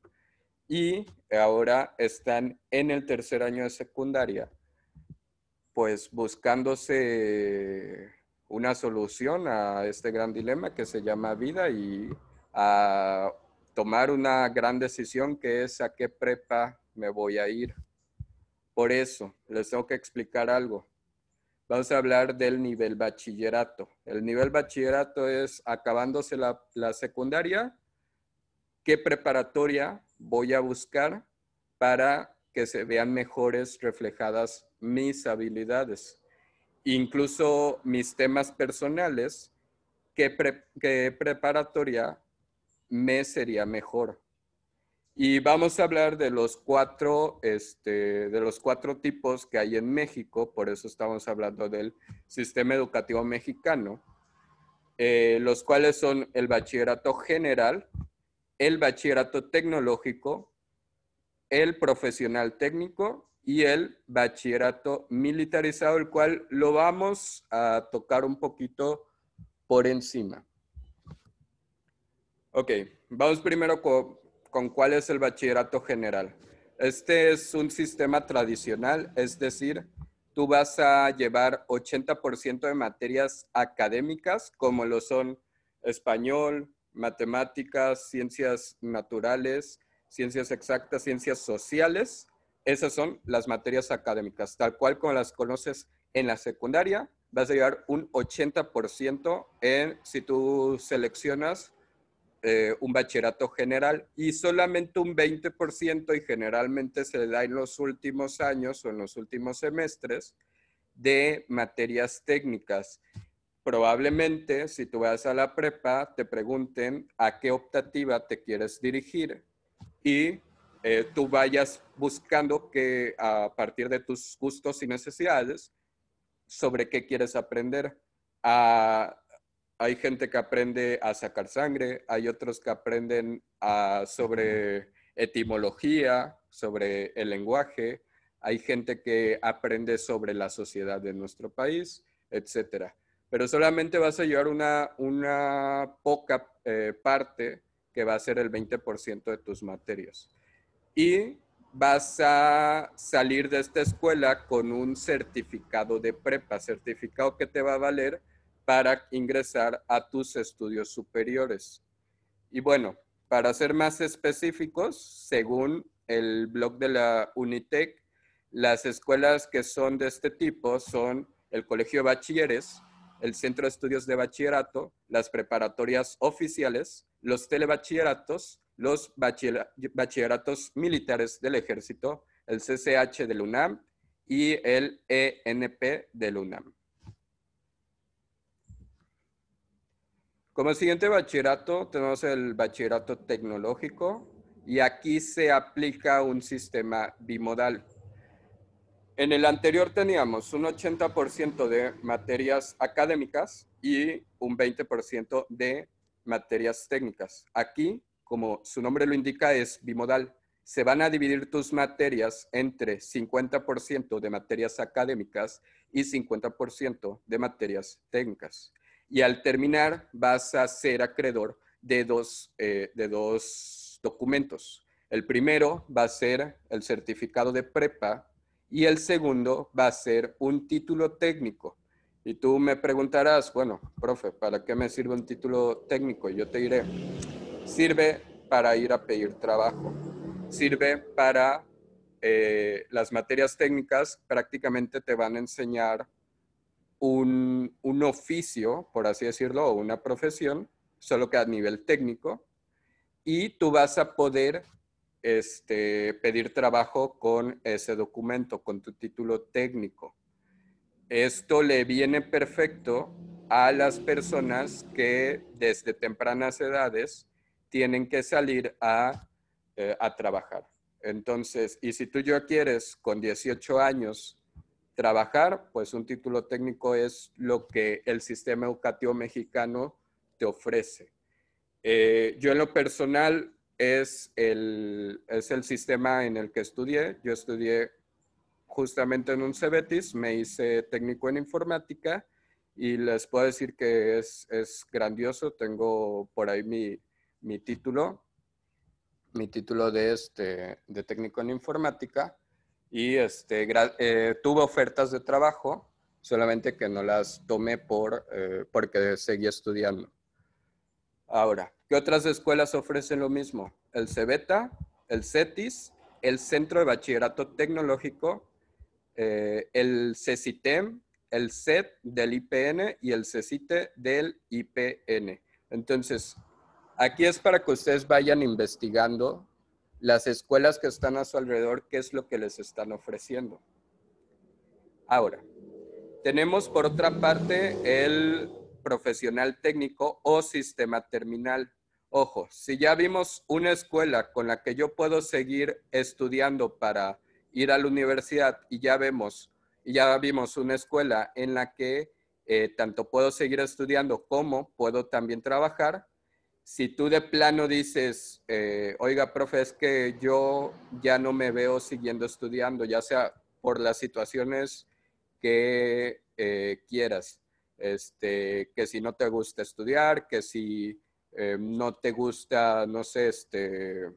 y 0.69 1.07
ahora 1.31 1.95
están 1.99 2.59
en 2.71 2.91
el 2.91 3.07
tercer 3.07 3.43
año 3.43 3.65
de 3.65 3.71
secundaria, 3.71 4.51
pues 5.73 6.11
buscándose 6.11 8.11
una 8.49 8.75
solución 8.75 9.49
a 9.49 9.87
este 9.87 10.11
gran 10.11 10.33
dilema 10.33 10.75
que 10.75 10.87
se 10.87 11.03
llama 11.03 11.35
vida 11.35 11.69
y 11.69 12.09
a 12.53 13.33
tomar 13.75 14.11
una 14.11 14.49
gran 14.49 14.79
decisión 14.79 15.37
que 15.37 15.65
es 15.65 15.81
a 15.81 15.95
qué 15.95 16.09
prepa 16.09 16.81
me 16.95 17.09
voy 17.09 17.39
a 17.39 17.49
ir. 17.49 17.75
Por 18.73 18.93
eso, 18.93 19.35
les 19.49 19.71
tengo 19.71 19.87
que 19.87 19.95
explicar 19.95 20.51
algo. 20.51 20.89
Vamos 21.69 21.91
a 21.91 21.99
hablar 21.99 22.37
del 22.37 22.63
nivel 22.63 22.95
bachillerato. 22.95 23.89
El 24.05 24.25
nivel 24.25 24.51
bachillerato 24.51 25.29
es 25.29 25.63
acabándose 25.65 26.37
la, 26.37 26.61
la 26.75 26.93
secundaria, 26.93 27.77
¿qué 28.85 28.99
preparatoria 28.99 30.05
voy 30.19 30.53
a 30.53 30.61
buscar 30.61 31.27
para 31.79 32.37
que 32.53 32.67
se 32.67 32.85
vean 32.85 33.13
mejores 33.13 33.81
reflejadas 33.81 34.67
mis 34.79 35.27
habilidades, 35.27 36.21
incluso 36.85 37.81
mis 37.83 38.15
temas 38.15 38.53
personales, 38.53 39.53
qué, 40.15 40.31
preparatoria 40.31 42.19
me 42.89 43.25
sería 43.25 43.67
mejor. 43.67 44.21
Y 45.17 45.39
vamos 45.39 45.79
a 45.79 45.85
hablar 45.85 46.17
de 46.17 46.31
los 46.31 46.57
cuatro, 46.57 47.39
este, 47.43 48.29
de 48.29 48.41
los 48.41 48.61
cuatro 48.61 48.99
tipos 48.99 49.47
que 49.47 49.59
hay 49.59 49.77
en 49.77 49.91
México, 49.91 50.53
por 50.53 50.69
eso 50.69 50.87
estamos 50.87 51.27
hablando 51.29 51.69
del 51.69 51.95
sistema 52.27 52.75
educativo 52.75 53.25
mexicano, 53.25 54.03
eh, 54.99 55.39
los 55.41 55.65
cuales 55.65 55.97
son 55.97 56.29
el 56.35 56.47
bachillerato 56.47 57.15
general, 57.15 57.89
el 58.59 58.79
bachillerato 58.79 59.51
tecnológico, 59.51 60.53
el 61.51 61.79
profesional 61.79 62.57
técnico 62.57 63.31
y 63.43 63.63
el 63.63 63.99
bachillerato 64.07 65.07
militarizado, 65.11 65.99
el 65.99 66.09
cual 66.09 66.47
lo 66.51 66.73
vamos 66.73 67.47
a 67.51 67.89
tocar 67.93 68.25
un 68.25 68.39
poquito 68.39 69.07
por 69.67 69.87
encima. 69.87 70.47
Ok, 72.53 72.71
vamos 73.09 73.41
primero 73.41 73.83
con, 73.83 74.19
con 74.51 74.69
cuál 74.71 74.95
es 74.95 75.11
el 75.11 75.19
bachillerato 75.19 75.81
general. 75.81 76.35
Este 76.79 77.33
es 77.33 77.55
un 77.55 77.71
sistema 77.71 78.27
tradicional, 78.27 79.13
es 79.17 79.39
decir, 79.39 79.87
tú 80.33 80.47
vas 80.47 80.79
a 80.79 81.11
llevar 81.11 81.65
80% 81.69 82.67
de 82.67 82.75
materias 82.75 83.47
académicas, 83.53 84.51
como 84.57 84.85
lo 84.85 85.01
son 85.01 85.39
español, 85.83 86.74
matemáticas, 86.95 88.09
ciencias 88.09 88.77
naturales, 88.81 89.81
ciencias 90.09 90.51
exactas, 90.51 91.03
ciencias 91.03 91.39
sociales. 91.39 92.27
Esas 92.65 92.93
son 92.93 93.21
las 93.25 93.47
materias 93.49 93.91
académicas, 93.91 94.57
tal 94.57 94.77
cual 94.77 94.99
como 94.99 95.13
las 95.13 95.33
conoces 95.33 95.89
en 96.13 96.27
la 96.27 96.37
secundaria. 96.37 97.11
Vas 97.31 97.51
a 97.51 97.55
llevar 97.55 97.85
un 97.89 98.11
80% 98.13 99.47
en, 99.61 99.99
si 100.03 100.21
tú 100.21 100.79
seleccionas 100.79 101.75
eh, 102.47 102.77
un 102.81 102.93
bachillerato 102.93 103.49
general 103.49 104.07
y 104.17 104.33
solamente 104.35 105.01
un 105.01 105.17
20% 105.17 106.15
y 106.15 106.21
generalmente 106.27 107.07
se 107.07 107.27
da 107.27 107.43
en 107.43 107.55
los 107.55 107.79
últimos 107.79 108.43
años 108.43 108.85
o 108.85 108.91
en 108.91 108.99
los 108.99 109.17
últimos 109.17 109.61
semestres 109.61 110.35
de 110.95 111.47
materias 111.49 112.23
técnicas. 112.27 113.01
Probablemente 113.65 114.69
si 114.69 114.87
tú 114.87 115.01
vas 115.01 115.25
a 115.27 115.35
la 115.35 115.55
prepa 115.55 116.15
te 116.15 116.25
pregunten 116.25 117.09
a 117.17 117.41
qué 117.41 117.51
optativa 117.51 118.25
te 118.25 118.43
quieres 118.43 118.81
dirigir 118.81 119.43
y 120.03 120.39
eh, 120.83 121.07
tú 121.15 121.27
vayas 121.27 121.83
buscando 121.97 122.71
que 122.71 123.15
a 123.19 123.53
partir 123.57 123.89
de 123.89 124.01
tus 124.01 124.37
gustos 124.39 124.83
y 124.83 124.87
necesidades 124.87 125.73
sobre 126.47 126.91
qué 126.91 127.07
quieres 127.07 127.35
aprender. 127.37 127.99
Ah, 128.43 129.19
hay 129.79 129.97
gente 129.97 130.29
que 130.29 130.37
aprende 130.37 130.99
a 131.03 131.15
sacar 131.15 131.49
sangre, 131.49 132.05
hay 132.07 132.29
otros 132.29 132.61
que 132.61 132.71
aprenden 132.71 133.43
sobre 134.07 134.93
etimología, 135.17 136.39
sobre 136.51 137.13
el 137.17 137.31
lenguaje, 137.31 138.05
hay 138.41 138.59
gente 138.59 139.01
que 139.01 139.39
aprende 139.41 139.97
sobre 139.97 140.35
la 140.35 140.51
sociedad 140.51 141.01
de 141.01 141.15
nuestro 141.15 141.49
país, 141.49 142.05
etcétera. 142.31 142.95
Pero 143.35 143.49
solamente 143.49 143.99
vas 143.99 144.21
a 144.21 144.25
llevar 144.25 144.47
una, 144.47 144.93
una 144.97 145.97
poca 146.05 146.47
eh, 146.65 146.93
parte 147.03 147.65
que 147.93 148.05
va 148.05 148.15
a 148.15 148.21
ser 148.21 148.39
el 148.39 148.49
20% 148.49 149.25
de 149.25 149.39
tus 149.39 149.61
materias. 149.61 150.31
Y 150.95 151.41
vas 151.73 152.21
a 152.21 152.93
salir 152.95 153.49
de 153.49 153.59
esta 153.59 153.81
escuela 153.81 154.47
con 154.47 154.71
un 154.71 154.95
certificado 154.95 155.99
de 155.99 156.13
prepa, 156.13 156.61
certificado 156.61 157.37
que 157.37 157.49
te 157.49 157.61
va 157.61 157.75
a 157.75 157.79
valer 157.79 158.23
para 158.65 159.05
ingresar 159.11 159.83
a 159.89 160.09
tus 160.09 160.37
estudios 160.37 160.91
superiores. 160.91 161.83
Y 162.53 162.61
bueno, 162.61 162.97
para 163.27 163.53
ser 163.53 163.75
más 163.75 164.01
específicos, 164.01 165.27
según 165.27 165.85
el 166.07 166.47
blog 166.47 166.79
de 166.79 166.89
la 166.89 167.33
Unitec, 167.35 168.01
las 168.53 168.87
escuelas 168.87 169.49
que 169.49 169.65
son 169.65 169.99
de 169.99 170.07
este 170.07 170.31
tipo 170.31 170.79
son 170.79 171.29
el 171.51 171.67
Colegio 171.67 171.99
de 171.99 172.15
Bachilleres, 172.15 172.81
el 173.21 173.35
Centro 173.35 173.65
de 173.65 173.71
Estudios 173.71 174.07
de 174.07 174.17
Bachillerato, 174.17 174.93
las 175.09 175.31
preparatorias 175.31 176.17
oficiales, 176.21 177.07
los 177.21 177.49
telebachilleratos, 177.49 178.61
los 178.77 179.13
bachilleratos 179.17 180.73
militares 180.75 181.41
del 181.41 181.55
Ejército, 181.55 182.25
el 182.47 182.61
CCH 182.61 183.27
del 183.27 183.41
UNAM 183.41 183.85
y 184.27 184.53
el 184.67 185.03
ENP 185.09 186.09
del 186.13 186.37
UNAM. 186.37 186.75
Como 190.53 190.73
siguiente 190.75 191.09
bachillerato 191.09 191.89
tenemos 191.89 192.23
el 192.23 192.55
bachillerato 192.55 193.19
tecnológico 193.19 194.31
y 194.67 194.79
aquí 194.79 195.21
se 195.21 195.51
aplica 195.51 196.23
un 196.23 196.41
sistema 196.43 197.13
bimodal. 197.19 197.85
En 199.17 199.33
el 199.33 199.45
anterior 199.45 199.91
teníamos 199.91 200.53
un 200.53 200.65
80% 200.65 201.69
de 201.69 201.93
materias 202.03 202.75
académicas 202.79 203.69
y 203.81 204.25
un 204.39 204.57
20% 204.57 205.47
de 205.49 205.89
materias 206.25 206.87
técnicas. 206.89 207.45
Aquí, 207.55 208.03
como 208.25 208.61
su 208.65 208.83
nombre 208.83 209.07
lo 209.07 209.15
indica, 209.15 209.55
es 209.55 209.79
bimodal. 209.83 210.35
Se 210.65 210.83
van 210.83 211.01
a 211.01 211.11
dividir 211.11 211.51
tus 211.51 211.73
materias 211.73 212.49
entre 212.51 212.99
50% 212.99 214.19
de 214.19 214.31
materias 214.31 214.81
académicas 214.81 215.63
y 215.93 216.03
50% 216.03 217.21
de 217.27 217.39
materias 217.39 218.01
técnicas 218.11 218.73
y 219.09 219.23
al 219.23 219.43
terminar 219.43 220.09
vas 220.13 220.55
a 220.57 220.67
ser 220.67 221.03
acreedor 221.03 221.59
de 221.81 222.05
dos, 222.05 222.53
eh, 222.59 222.91
de 222.95 223.09
dos 223.09 224.01
documentos. 224.03 224.87
El 225.09 225.25
primero 225.25 225.87
va 225.95 226.03
a 226.03 226.09
ser 226.09 226.59
el 226.69 226.83
certificado 226.83 227.53
de 227.53 227.63
prepa 227.63 228.29
y 228.75 228.87
el 228.87 228.99
segundo 228.99 229.71
va 229.79 229.87
a 229.87 229.93
ser 229.93 230.35
un 230.41 230.67
título 230.67 231.13
técnico. 231.13 231.77
Y 232.25 232.35
tú 232.35 232.59
me 232.59 232.75
preguntarás, 232.75 233.53
bueno, 233.53 233.81
profe, 234.01 234.33
¿para 234.33 234.65
qué 234.65 234.75
me 234.75 234.89
sirve 234.89 235.15
un 235.15 235.25
título 235.25 235.85
técnico? 235.89 236.29
Yo 236.29 236.49
te 236.49 236.59
diré, 236.59 236.83
sirve 237.65 238.21
para 238.49 238.75
ir 238.75 238.93
a 238.93 239.07
pedir 239.07 239.35
trabajo, 239.35 239.95
sirve 240.49 240.99
para 240.99 241.65
eh, 242.21 242.85
las 242.91 243.13
materias 243.13 243.57
técnicas, 243.57 244.21
prácticamente 244.27 245.01
te 245.01 245.15
van 245.15 245.37
a 245.37 245.39
enseñar 245.39 246.09
un, 246.99 247.77
oficio, 248.03 248.89
por 248.93 249.07
así 249.07 249.25
decirlo, 249.25 249.69
o 249.69 249.75
una 249.75 250.03
profesión, 250.03 250.69
solo 250.99 251.31
que 251.31 251.37
a 251.37 251.45
nivel 251.45 251.85
técnico, 251.85 252.45
y 253.23 253.51
tú 253.51 253.71
vas 253.71 253.99
a 253.99 254.17
poder 254.17 254.65
este, 255.25 256.13
pedir 256.13 256.53
trabajo 256.53 257.19
con 257.19 257.59
ese 257.65 257.97
documento, 257.97 258.63
con 258.63 258.83
tu 258.83 258.93
título 258.93 259.41
técnico. 259.41 260.15
Esto 261.09 261.63
le 261.63 261.85
viene 261.85 262.21
perfecto 262.21 263.11
a 263.49 263.73
las 263.73 263.99
personas 264.01 264.85
que 264.95 265.43
desde 265.55 265.95
tempranas 265.95 266.61
edades 266.61 267.27
tienen 267.71 268.07
que 268.07 268.23
salir 268.23 268.77
a, 268.83 269.27
eh, 269.77 269.97
a 269.99 270.15
trabajar. 270.15 270.69
Entonces, 271.01 271.79
y 271.81 271.95
si 271.95 272.07
tú 272.07 272.21
ya 272.21 272.45
quieres 272.45 272.95
con 272.95 273.23
18 273.23 273.81
años 273.81 274.39
trabajar, 274.95 275.71
pues 275.73 275.95
un 275.95 276.05
título 276.05 276.45
técnico 276.45 276.95
es 276.95 277.33
lo 277.37 277.67
que 277.67 278.03
el 278.05 278.21
sistema 278.21 278.67
educativo 278.67 279.15
mexicano 279.15 279.99
te 280.37 280.45
ofrece. 280.45 281.15
Eh, 281.83 282.37
yo 282.39 282.53
en 282.53 282.59
lo 282.59 282.75
personal 282.75 283.54
es 283.79 284.33
el, 284.37 285.23
es 285.29 285.51
el 285.51 285.65
sistema 285.65 286.25
en 286.27 286.37
el 286.37 286.53
que 286.53 286.61
estudié. 286.61 287.19
Yo 287.23 287.33
estudié 287.33 287.91
justamente 288.67 289.33
en 289.33 289.43
un 289.43 289.55
CEBETIS, 289.55 290.15
me 290.15 290.35
hice 290.35 290.83
técnico 290.85 291.29
en 291.29 291.37
informática 291.39 292.27
y 292.77 292.97
les 292.97 293.27
puedo 293.27 293.45
decir 293.45 293.77
que 293.77 294.19
es, 294.19 294.47
es 294.51 294.85
grandioso. 294.91 295.53
Tengo 295.53 296.29
por 296.35 296.51
ahí 296.51 296.63
mi, 296.63 296.99
mi 297.41 297.59
título, 297.59 298.25
mi 299.33 299.49
título 299.49 299.91
de, 299.91 300.13
este, 300.13 300.79
de 300.87 301.03
técnico 301.05 301.41
en 301.41 301.51
informática 301.51 302.37
y 302.91 303.17
este, 303.17 303.67
eh, 303.99 304.37
tuve 304.43 304.63
ofertas 304.63 305.11
de 305.11 305.21
trabajo, 305.21 305.91
solamente 306.21 306.77
que 306.77 306.89
no 306.89 307.03
las 307.03 307.45
tomé 307.47 307.77
por, 307.79 308.27
eh, 308.33 308.65
porque 308.71 309.17
seguí 309.17 309.47
estudiando. 309.47 310.11
Ahora, 311.35 311.73
¿qué 311.89 311.97
otras 311.97 312.27
escuelas 312.27 312.77
ofrecen 312.77 313.19
lo 313.19 313.29
mismo? 313.29 313.75
El 313.93 314.07
CEBETA, 314.07 314.71
el 315.09 315.25
CETIS, 315.25 315.93
el 316.23 316.39
Centro 316.39 316.79
de 316.79 316.87
Bachillerato 316.87 317.49
Tecnológico, 317.49 318.49
eh, 319.17 319.69
el 319.73 320.15
CECITEM, 320.15 321.01
el 321.33 321.51
CET 321.51 321.91
del 322.05 322.35
IPN 322.35 322.99
y 323.01 323.11
el 323.11 323.25
CECITE 323.25 323.91
del 323.97 324.41
IPN. 324.49 325.41
Entonces, 325.71 326.37
aquí 326.97 327.25
es 327.25 327.41
para 327.41 327.65
que 327.65 327.73
ustedes 327.73 328.07
vayan 328.07 328.41
investigando 328.41 329.45
las 329.99 330.29
escuelas 330.29 330.79
que 330.79 330.87
están 330.87 331.17
a 331.17 331.25
su 331.25 331.37
alrededor, 331.37 331.89
qué 331.89 331.97
es 331.97 332.13
lo 332.13 332.29
que 332.29 332.39
les 332.39 332.61
están 332.61 332.93
ofreciendo. 332.93 333.61
Ahora, 335.09 335.43
tenemos 336.23 336.69
por 336.69 336.87
otra 336.87 337.19
parte 337.19 338.05
el 338.05 338.64
profesional 338.85 339.61
técnico 339.61 340.21
o 340.23 340.43
sistema 340.43 341.09
terminal. 341.09 341.73
Ojo, 342.11 342.47
si 342.53 342.79
ya 342.79 342.95
vimos 342.95 343.43
una 343.49 343.73
escuela 343.73 344.31
con 344.31 344.47
la 344.47 344.63
que 344.63 344.77
yo 344.77 344.95
puedo 344.95 345.21
seguir 345.21 345.83
estudiando 345.91 346.79
para 346.79 347.19
ir 347.51 347.73
a 347.73 347.79
la 347.79 347.89
universidad 347.89 348.61
y 348.71 348.79
ya 348.79 348.97
vemos, 348.97 349.51
ya 349.85 350.17
vimos 350.19 350.57
una 350.57 350.77
escuela 350.77 351.33
en 351.35 351.55
la 351.55 351.75
que 351.75 352.13
eh, 352.47 352.69
tanto 352.77 353.11
puedo 353.11 353.33
seguir 353.33 353.59
estudiando 353.59 354.25
como 354.27 354.71
puedo 354.77 355.07
también 355.07 355.43
trabajar, 355.43 356.07
si 356.65 356.89
tú 356.89 357.11
de 357.11 357.21
plano 357.21 357.69
dices, 357.69 358.43
eh, 358.49 358.97
oiga, 358.99 359.35
profe, 359.35 359.61
es 359.61 359.73
que 359.73 360.17
yo 360.19 360.73
ya 361.03 361.19
no 361.19 361.33
me 361.35 361.51
veo 361.51 361.79
siguiendo 361.79 362.25
estudiando, 362.25 362.87
ya 362.87 363.03
sea 363.03 363.35
por 363.61 363.79
las 363.79 363.99
situaciones 363.99 364.89
que 365.41 366.23
eh, 366.39 366.83
quieras, 366.89 367.39
este, 367.79 368.71
que 368.75 368.87
si 368.87 369.01
no 369.01 369.15
te 369.15 369.29
gusta 369.29 369.63
estudiar, 369.63 370.27
que 370.27 370.43
si 370.43 371.01
eh, 371.33 371.57
no 371.59 371.95
te 371.95 372.13
gusta, 372.13 372.87
no 372.87 373.05
sé, 373.05 373.29
este, 373.29 374.11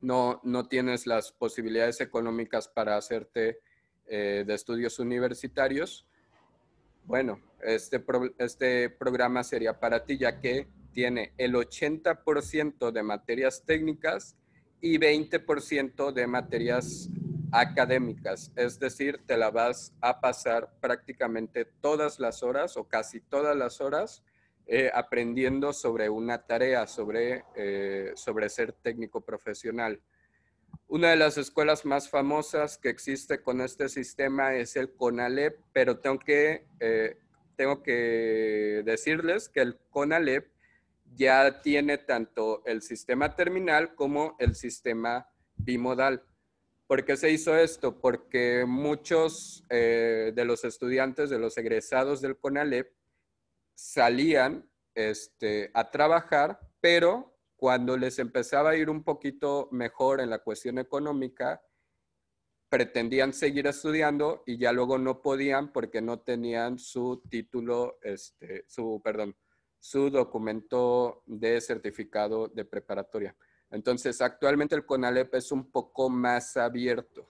no, 0.00 0.40
no 0.44 0.68
tienes 0.68 1.06
las 1.06 1.32
posibilidades 1.32 2.00
económicas 2.00 2.68
para 2.68 2.96
hacerte 2.96 3.60
de 4.06 4.54
estudios 4.54 4.98
universitarios, 4.98 6.04
bueno, 7.04 7.40
este, 7.62 8.04
este 8.38 8.90
programa 8.90 9.44
sería 9.44 9.78
para 9.78 10.04
ti, 10.04 10.18
ya 10.18 10.40
que 10.40 10.68
tiene 10.92 11.32
el 11.38 11.54
80% 11.54 12.90
de 12.90 13.02
materias 13.02 13.64
técnicas 13.64 14.36
y 14.80 14.98
20% 14.98 16.12
de 16.12 16.26
materias 16.26 17.08
académicas. 17.52 18.52
Es 18.56 18.78
decir, 18.78 19.20
te 19.26 19.36
la 19.36 19.50
vas 19.50 19.92
a 20.00 20.20
pasar 20.20 20.70
prácticamente 20.80 21.64
todas 21.64 22.20
las 22.20 22.42
horas 22.42 22.76
o 22.76 22.84
casi 22.84 23.20
todas 23.20 23.56
las 23.56 23.80
horas 23.80 24.22
eh, 24.66 24.90
aprendiendo 24.94 25.72
sobre 25.72 26.08
una 26.08 26.46
tarea, 26.46 26.86
sobre, 26.86 27.44
eh, 27.56 28.12
sobre 28.14 28.48
ser 28.48 28.72
técnico 28.72 29.20
profesional. 29.20 30.00
Una 30.86 31.10
de 31.10 31.16
las 31.16 31.38
escuelas 31.38 31.84
más 31.84 32.08
famosas 32.08 32.78
que 32.78 32.88
existe 32.88 33.42
con 33.42 33.60
este 33.60 33.88
sistema 33.88 34.54
es 34.54 34.76
el 34.76 34.92
CONALEP, 34.92 35.58
pero 35.72 35.98
tengo 35.98 36.18
que, 36.20 36.66
eh, 36.78 37.16
tengo 37.56 37.82
que 37.82 38.82
decirles 38.84 39.48
que 39.48 39.60
el 39.60 39.76
CONALEP 39.90 40.48
ya 41.16 41.62
tiene 41.62 41.98
tanto 41.98 42.62
el 42.64 42.82
sistema 42.82 43.34
terminal 43.34 43.94
como 43.94 44.36
el 44.38 44.54
sistema 44.54 45.28
bimodal. 45.56 46.22
¿Por 46.90 47.04
qué 47.04 47.16
se 47.16 47.30
hizo 47.30 47.56
esto? 47.56 48.00
Porque 48.00 48.64
muchos 48.66 49.64
eh, 49.70 50.32
de 50.34 50.44
los 50.44 50.64
estudiantes, 50.64 51.30
de 51.30 51.38
los 51.38 51.56
egresados 51.56 52.20
del 52.20 52.36
CONALEP, 52.36 52.92
salían 53.76 54.68
este, 54.96 55.70
a 55.72 55.92
trabajar, 55.92 56.58
pero 56.80 57.38
cuando 57.54 57.96
les 57.96 58.18
empezaba 58.18 58.70
a 58.70 58.76
ir 58.76 58.90
un 58.90 59.04
poquito 59.04 59.68
mejor 59.70 60.20
en 60.20 60.30
la 60.30 60.40
cuestión 60.40 60.78
económica, 60.78 61.62
pretendían 62.68 63.34
seguir 63.34 63.68
estudiando 63.68 64.42
y 64.44 64.58
ya 64.58 64.72
luego 64.72 64.98
no 64.98 65.22
podían 65.22 65.72
porque 65.72 66.02
no 66.02 66.18
tenían 66.18 66.80
su 66.80 67.22
título, 67.30 68.00
este, 68.02 68.64
su, 68.66 69.00
perdón, 69.04 69.36
su 69.78 70.10
documento 70.10 71.22
de 71.24 71.60
certificado 71.60 72.48
de 72.48 72.64
preparatoria. 72.64 73.36
Entonces, 73.70 74.20
actualmente 74.20 74.74
el 74.74 74.84
CONALEP 74.84 75.34
es 75.34 75.52
un 75.52 75.70
poco 75.70 76.10
más 76.10 76.56
abierto. 76.56 77.26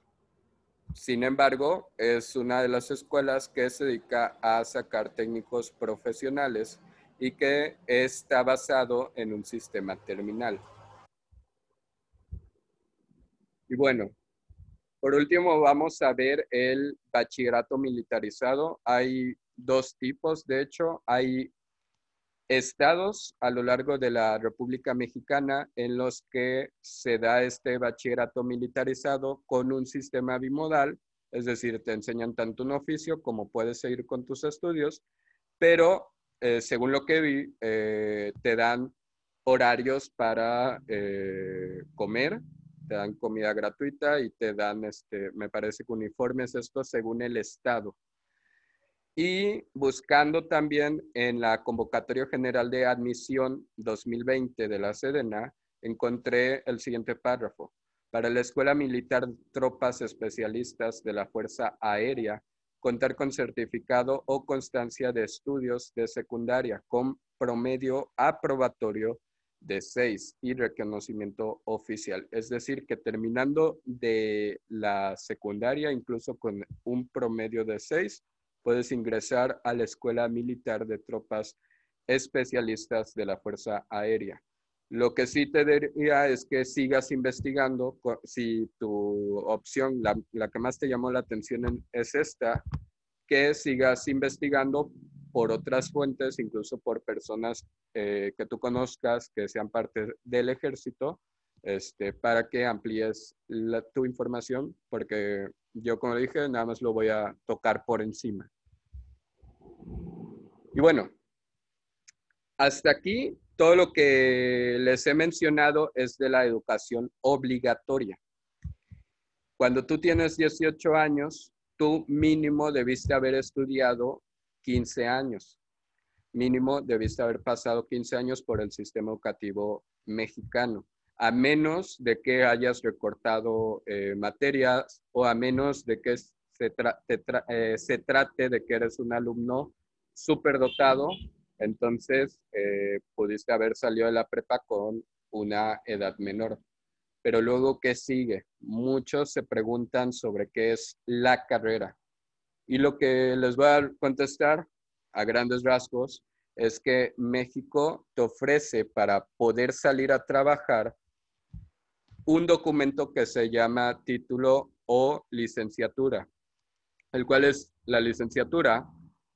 Sin 0.95 1.23
embargo, 1.23 1.93
es 1.97 2.35
una 2.35 2.63
de 2.63 2.69
las 2.69 2.91
escuelas 2.91 3.49
que 3.49 3.71
se 3.71 3.85
dedica 3.85 4.39
a 4.41 4.65
sacar 4.65 5.15
técnicos 5.15 5.71
profesionales 5.71 6.81
y 7.19 7.33
que 7.33 7.77
está 7.87 8.43
basado 8.43 9.13
en 9.15 9.33
un 9.33 9.45
sistema 9.45 9.95
terminal. 10.05 10.61
Y 13.69 13.77
bueno, 13.77 14.11
por 14.99 15.15
último 15.15 15.61
vamos 15.61 16.03
a 16.03 16.13
ver 16.13 16.47
el 16.51 16.99
bachillerato 17.13 17.79
militarizado. 17.79 18.81
Hay 18.85 19.35
dos 19.55 19.97
tipos, 19.97 20.45
de 20.47 20.63
hecho, 20.63 21.03
hay 21.07 21.53
estados 22.51 23.37
a 23.39 23.49
lo 23.49 23.63
largo 23.63 23.97
de 23.97 24.11
la 24.11 24.37
República 24.37 24.93
Mexicana 24.93 25.71
en 25.77 25.97
los 25.97 26.25
que 26.33 26.71
se 26.81 27.17
da 27.17 27.45
este 27.45 27.79
bachillerato 27.79 28.43
militarizado 28.43 29.45
con 29.47 29.73
un 29.73 29.87
sistema 29.87 30.37
bimodal, 30.37 30.99
es 31.31 31.45
decir, 31.45 31.81
te 31.85 31.93
enseñan 31.93 32.35
tanto 32.35 32.65
un 32.65 32.73
oficio 32.73 33.23
como 33.23 33.49
puedes 33.49 33.79
seguir 33.79 34.05
con 34.05 34.27
tus 34.27 34.43
estudios, 34.43 35.01
pero 35.59 36.09
eh, 36.41 36.61
según 36.61 36.91
lo 36.91 37.07
que 37.07 37.21
vi, 37.21 37.57
eh, 37.61 38.33
te 38.43 38.57
dan 38.57 38.93
horarios 39.45 40.11
para 40.11 40.83
eh, 40.89 41.85
comer, 41.95 42.41
te 42.89 42.97
dan 42.97 43.15
comida 43.15 43.53
gratuita 43.53 44.19
y 44.19 44.31
te 44.31 44.55
dan, 44.55 44.83
este, 44.83 45.31
me 45.35 45.49
parece 45.51 45.85
que 45.85 45.93
uniformes, 45.93 46.57
esto 46.57 46.83
según 46.83 47.23
el 47.23 47.37
estado. 47.37 47.95
Y 49.23 49.67
buscando 49.75 50.47
también 50.47 51.03
en 51.13 51.41
la 51.41 51.63
convocatoria 51.63 52.27
general 52.29 52.71
de 52.71 52.87
admisión 52.87 53.69
2020 53.77 54.67
de 54.67 54.79
la 54.79 54.95
Sedena, 54.95 55.55
encontré 55.83 56.63
el 56.65 56.81
siguiente 56.81 57.15
párrafo. 57.17 57.71
Para 58.11 58.31
la 58.31 58.41
Escuela 58.41 58.75
Militar 58.75 59.29
Tropas 59.53 60.01
Especialistas 60.01 61.03
de 61.03 61.13
la 61.13 61.27
Fuerza 61.27 61.77
Aérea, 61.83 62.43
contar 62.79 63.15
con 63.15 63.31
certificado 63.31 64.23
o 64.25 64.47
constancia 64.47 65.13
de 65.13 65.25
estudios 65.25 65.93
de 65.95 66.09
secundaria 66.09 66.83
con 66.89 67.21
promedio 67.37 68.13
aprobatorio 68.17 69.21
de 69.61 69.83
6 69.83 70.39
y 70.41 70.55
reconocimiento 70.55 71.61
oficial. 71.65 72.27
Es 72.31 72.49
decir, 72.49 72.87
que 72.87 72.97
terminando 72.97 73.81
de 73.85 74.63
la 74.69 75.15
secundaria, 75.19 75.93
incluso 75.93 76.39
con 76.39 76.65
un 76.85 77.07
promedio 77.09 77.67
de 77.67 77.79
6, 77.79 78.25
puedes 78.63 78.93
ingresar 78.93 79.61
a 79.65 79.75
la 79.75 79.85
Escuela 79.85 80.29
Militar 80.29 80.87
de 80.87 80.99
Tropas 80.99 81.57
Especialistas 82.07 83.15
de 83.15 83.27
la 83.27 83.37
Fuerza 83.39 83.87
Aérea. 83.89 84.43
Lo 84.91 85.15
que 85.15 85.27
sí 85.29 85.51
te 85.51 85.65
diría 85.65 86.29
es 86.29 86.45
que 86.45 86.65
sigas 86.65 87.13
investigando 87.13 88.01
si 88.25 88.69
tu 88.79 89.39
opción, 89.39 90.03
la, 90.03 90.49
que 90.49 90.59
más 90.59 90.79
te 90.79 90.89
llamó 90.89 91.13
la 91.13 91.21
atención 91.21 91.87
es 91.93 92.15
esta, 92.17 92.65
que 93.29 93.55
sigas 93.55 94.09
investigando 94.09 94.91
por 95.31 95.53
otras 95.53 95.93
fuentes, 95.93 96.41
incluso 96.41 96.79
por 96.79 97.05
personas 97.05 97.65
eh, 97.95 98.33
que 98.37 98.47
tú 98.47 98.59
conozcas 98.59 99.31
que 99.33 99.49
sean 99.49 99.71
parte 99.71 100.09
del 100.25 100.49
ejército, 100.49 101.21
este, 101.63 102.13
para 102.13 102.49
que 102.49 102.67
amplíes 102.67 103.37
tu 103.95 104.05
información, 104.05 104.75
porque 104.89 105.47
yo, 105.75 105.99
como 105.99 106.17
dije, 106.17 106.49
nada 106.49 106.67
más 106.67 106.83
lo 106.83 106.93
voy 106.93 107.09
a 107.09 107.37
tocar 107.47 107.85
por 107.85 108.03
encima. 108.03 108.51
Y 110.75 110.81
bueno, 110.81 111.11
hasta 112.59 112.91
aquí 112.91 113.39
todo 113.57 113.77
lo 113.77 113.93
que 113.93 114.77
les 114.81 115.07
he 115.07 115.15
mencionado 115.15 115.91
es 115.95 116.17
de 116.17 116.29
la 116.29 116.45
educación 116.45 117.11
obligatoria. 117.21 118.19
Cuando 119.57 119.85
tú 119.85 120.01
tienes 120.01 120.37
18 120.37 120.95
años, 120.95 121.53
tú 121.77 122.05
mínimo 122.09 122.73
debiste 122.73 123.13
haber 123.13 123.35
estudiado 123.35 124.23
15 124.63 125.07
años. 125.07 125.59
Mínimo 126.33 126.81
debiste 126.81 127.23
haber 127.23 127.43
pasado 127.43 127.87
15 127.87 128.17
años 128.17 128.43
por 128.43 128.63
el 128.63 128.71
sistema 128.73 129.11
educativo 129.11 129.85
mexicano 130.07 130.87
a 131.23 131.31
menos 131.31 131.97
de 131.99 132.19
que 132.23 132.45
hayas 132.45 132.81
recortado 132.81 133.83
eh, 133.85 134.15
materias 134.17 135.03
o 135.13 135.27
a 135.27 135.35
menos 135.35 135.85
de 135.85 136.01
que 136.01 136.17
se, 136.17 136.73
eh, 137.49 137.77
se, 137.77 137.99
trate 137.99 138.49
de 138.49 138.65
que 138.65 138.75
eres 138.75 138.99
un 138.99 139.13
alumno 139.13 139.75
superdotado, 140.15 141.11
entonces 141.59 142.41
eh, 142.53 143.01
pudiste 143.15 143.53
haber 143.53 143.77
salido 143.77 144.07
de 144.07 144.15
la 144.15 144.27
prepa 144.27 144.61
con 144.61 145.05
una 145.31 145.83
edad 145.85 146.17
menor. 146.17 146.59
Pero 147.21 147.43
luego, 147.43 147.79
¿qué 147.81 147.95
sigue? 147.95 148.47
Muchos 148.59 149.31
se 149.31 149.43
preguntan 149.43 150.15
sobre 150.15 150.49
qué 150.49 150.73
es 150.73 150.97
la 151.05 151.45
carrera. 151.47 151.99
Y 152.67 152.79
lo 152.79 152.97
que 152.97 153.37
les 153.37 153.57
voy 153.57 153.67
a 153.67 153.93
contestar 154.01 154.67
a 155.13 155.25
grandes 155.25 155.63
rasgos 155.63 156.25
es 156.57 156.81
que 156.81 157.13
México 157.19 158.07
te 158.15 158.23
ofrece 158.23 158.87
para 158.87 159.27
poder 159.37 159.75
salir 159.75 160.13
a 160.13 160.25
trabajar 160.25 160.97
un 162.33 162.47
documento 162.47 163.13
que 163.13 163.27
se 163.27 163.51
llama 163.51 164.05
título 164.05 164.71
o 164.87 165.27
licenciatura, 165.33 166.29
el 167.11 167.27
cual 167.27 167.43
es 167.43 167.73
la 167.87 168.01
licenciatura, 168.01 168.87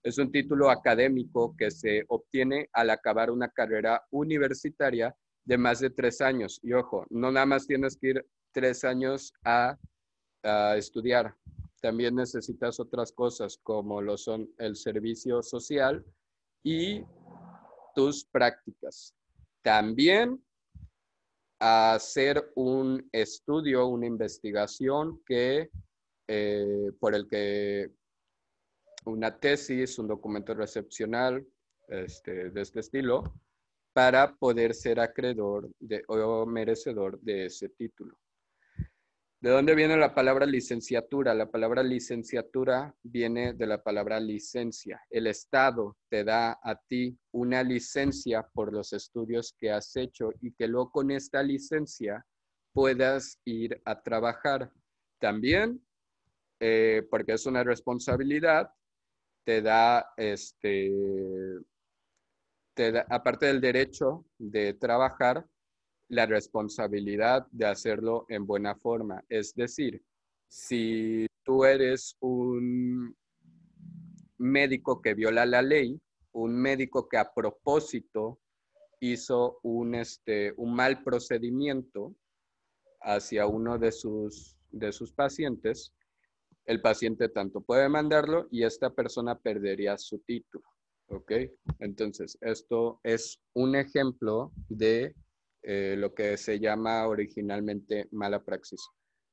es 0.04 0.16
un 0.18 0.30
título 0.30 0.70
académico 0.70 1.56
que 1.58 1.72
se 1.72 2.04
obtiene 2.06 2.68
al 2.72 2.90
acabar 2.90 3.32
una 3.32 3.48
carrera 3.48 4.00
universitaria 4.12 5.12
de 5.44 5.58
más 5.58 5.80
de 5.80 5.90
tres 5.90 6.20
años. 6.20 6.60
Y 6.62 6.72
ojo, 6.72 7.04
no 7.10 7.32
nada 7.32 7.46
más 7.46 7.66
tienes 7.66 7.96
que 7.96 8.10
ir 8.10 8.26
tres 8.52 8.84
años 8.84 9.32
a, 9.44 9.76
estudiar, 10.76 11.34
también 11.80 12.14
necesitas 12.14 12.78
otras 12.78 13.12
cosas 13.12 13.58
como 13.62 14.02
lo 14.02 14.18
son 14.18 14.48
el 14.58 14.76
servicio 14.76 15.42
social 15.42 16.04
y 16.62 17.02
tus 17.94 18.26
prácticas. 18.26 19.14
También 19.62 20.44
hacer 21.66 22.52
un 22.56 23.08
estudio, 23.10 23.86
una 23.86 24.06
investigación 24.06 25.22
que, 25.24 25.70
eh, 26.28 26.92
por 27.00 27.14
el 27.14 27.26
que 27.26 27.90
una 29.06 29.38
tesis, 29.38 29.98
un 29.98 30.08
documento 30.08 30.52
recepcional 30.52 31.46
este, 31.88 32.50
de 32.50 32.60
este 32.60 32.80
estilo, 32.80 33.34
para 33.94 34.34
poder 34.34 34.74
ser 34.74 35.00
acreedor 35.00 35.70
de, 35.78 36.02
o 36.08 36.44
merecedor 36.44 37.18
de 37.20 37.46
ese 37.46 37.70
título. 37.70 38.18
¿De 39.44 39.50
dónde 39.50 39.74
viene 39.74 39.98
la 39.98 40.14
palabra 40.14 40.46
licenciatura? 40.46 41.34
La 41.34 41.50
palabra 41.50 41.82
licenciatura 41.82 42.96
viene 43.02 43.52
de 43.52 43.66
la 43.66 43.82
palabra 43.82 44.18
licencia. 44.18 45.02
El 45.10 45.26
Estado 45.26 45.98
te 46.08 46.24
da 46.24 46.58
a 46.62 46.80
ti 46.88 47.14
una 47.30 47.62
licencia 47.62 48.48
por 48.54 48.72
los 48.72 48.94
estudios 48.94 49.54
que 49.58 49.70
has 49.70 49.94
hecho 49.96 50.30
y 50.40 50.54
que 50.54 50.66
luego 50.66 50.90
con 50.90 51.10
esta 51.10 51.42
licencia 51.42 52.24
puedas 52.72 53.38
ir 53.44 53.78
a 53.84 54.00
trabajar. 54.00 54.72
También, 55.20 55.86
eh, 56.58 57.06
porque 57.10 57.34
es 57.34 57.44
una 57.44 57.62
responsabilidad, 57.62 58.70
te 59.44 59.60
da 59.60 60.06
este, 60.16 60.90
te 62.72 62.92
da, 62.92 63.06
aparte 63.10 63.44
del 63.44 63.60
derecho 63.60 64.24
de 64.38 64.72
trabajar, 64.72 65.46
la 66.08 66.26
responsabilidad 66.26 67.46
de 67.50 67.66
hacerlo 67.66 68.26
en 68.28 68.46
buena 68.46 68.74
forma. 68.76 69.24
Es 69.28 69.54
decir, 69.54 70.02
si 70.48 71.26
tú 71.42 71.64
eres 71.64 72.16
un 72.20 73.16
médico 74.38 75.00
que 75.00 75.14
viola 75.14 75.46
la 75.46 75.62
ley, 75.62 76.00
un 76.32 76.56
médico 76.56 77.08
que 77.08 77.16
a 77.16 77.32
propósito 77.32 78.40
hizo 79.00 79.58
un, 79.62 79.94
este, 79.94 80.52
un 80.56 80.74
mal 80.74 81.02
procedimiento 81.02 82.14
hacia 83.00 83.46
uno 83.46 83.78
de 83.78 83.92
sus, 83.92 84.56
de 84.70 84.92
sus 84.92 85.12
pacientes, 85.12 85.92
el 86.66 86.80
paciente 86.80 87.28
tanto 87.28 87.60
puede 87.60 87.88
mandarlo 87.88 88.48
y 88.50 88.64
esta 88.64 88.90
persona 88.90 89.38
perdería 89.38 89.98
su 89.98 90.18
título. 90.20 90.64
Ok, 91.08 91.32
entonces 91.80 92.38
esto 92.40 93.00
es 93.02 93.38
un 93.52 93.76
ejemplo 93.76 94.52
de 94.70 95.14
eh, 95.64 95.96
lo 95.98 96.14
que 96.14 96.36
se 96.36 96.58
llama 96.58 97.06
originalmente 97.06 98.08
mala 98.12 98.42
praxis. 98.44 98.80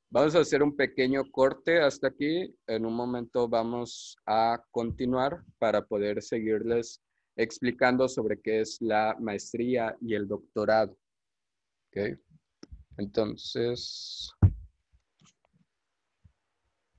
Vamos 0.09 0.35
a 0.35 0.39
hacer 0.39 0.61
un 0.61 0.75
pequeño 0.75 1.23
corte 1.31 1.79
hasta 1.79 2.07
aquí. 2.07 2.53
En 2.67 2.85
un 2.85 2.93
momento 2.93 3.47
vamos 3.47 4.17
a 4.25 4.61
continuar 4.71 5.43
para 5.57 5.85
poder 5.85 6.21
seguirles 6.21 7.01
explicando 7.37 8.09
sobre 8.09 8.41
qué 8.41 8.61
es 8.61 8.77
la 8.81 9.15
maestría 9.19 9.95
y 10.01 10.13
el 10.15 10.27
doctorado. 10.27 10.97
Okay. 11.89 12.15
Entonces, 12.97 14.31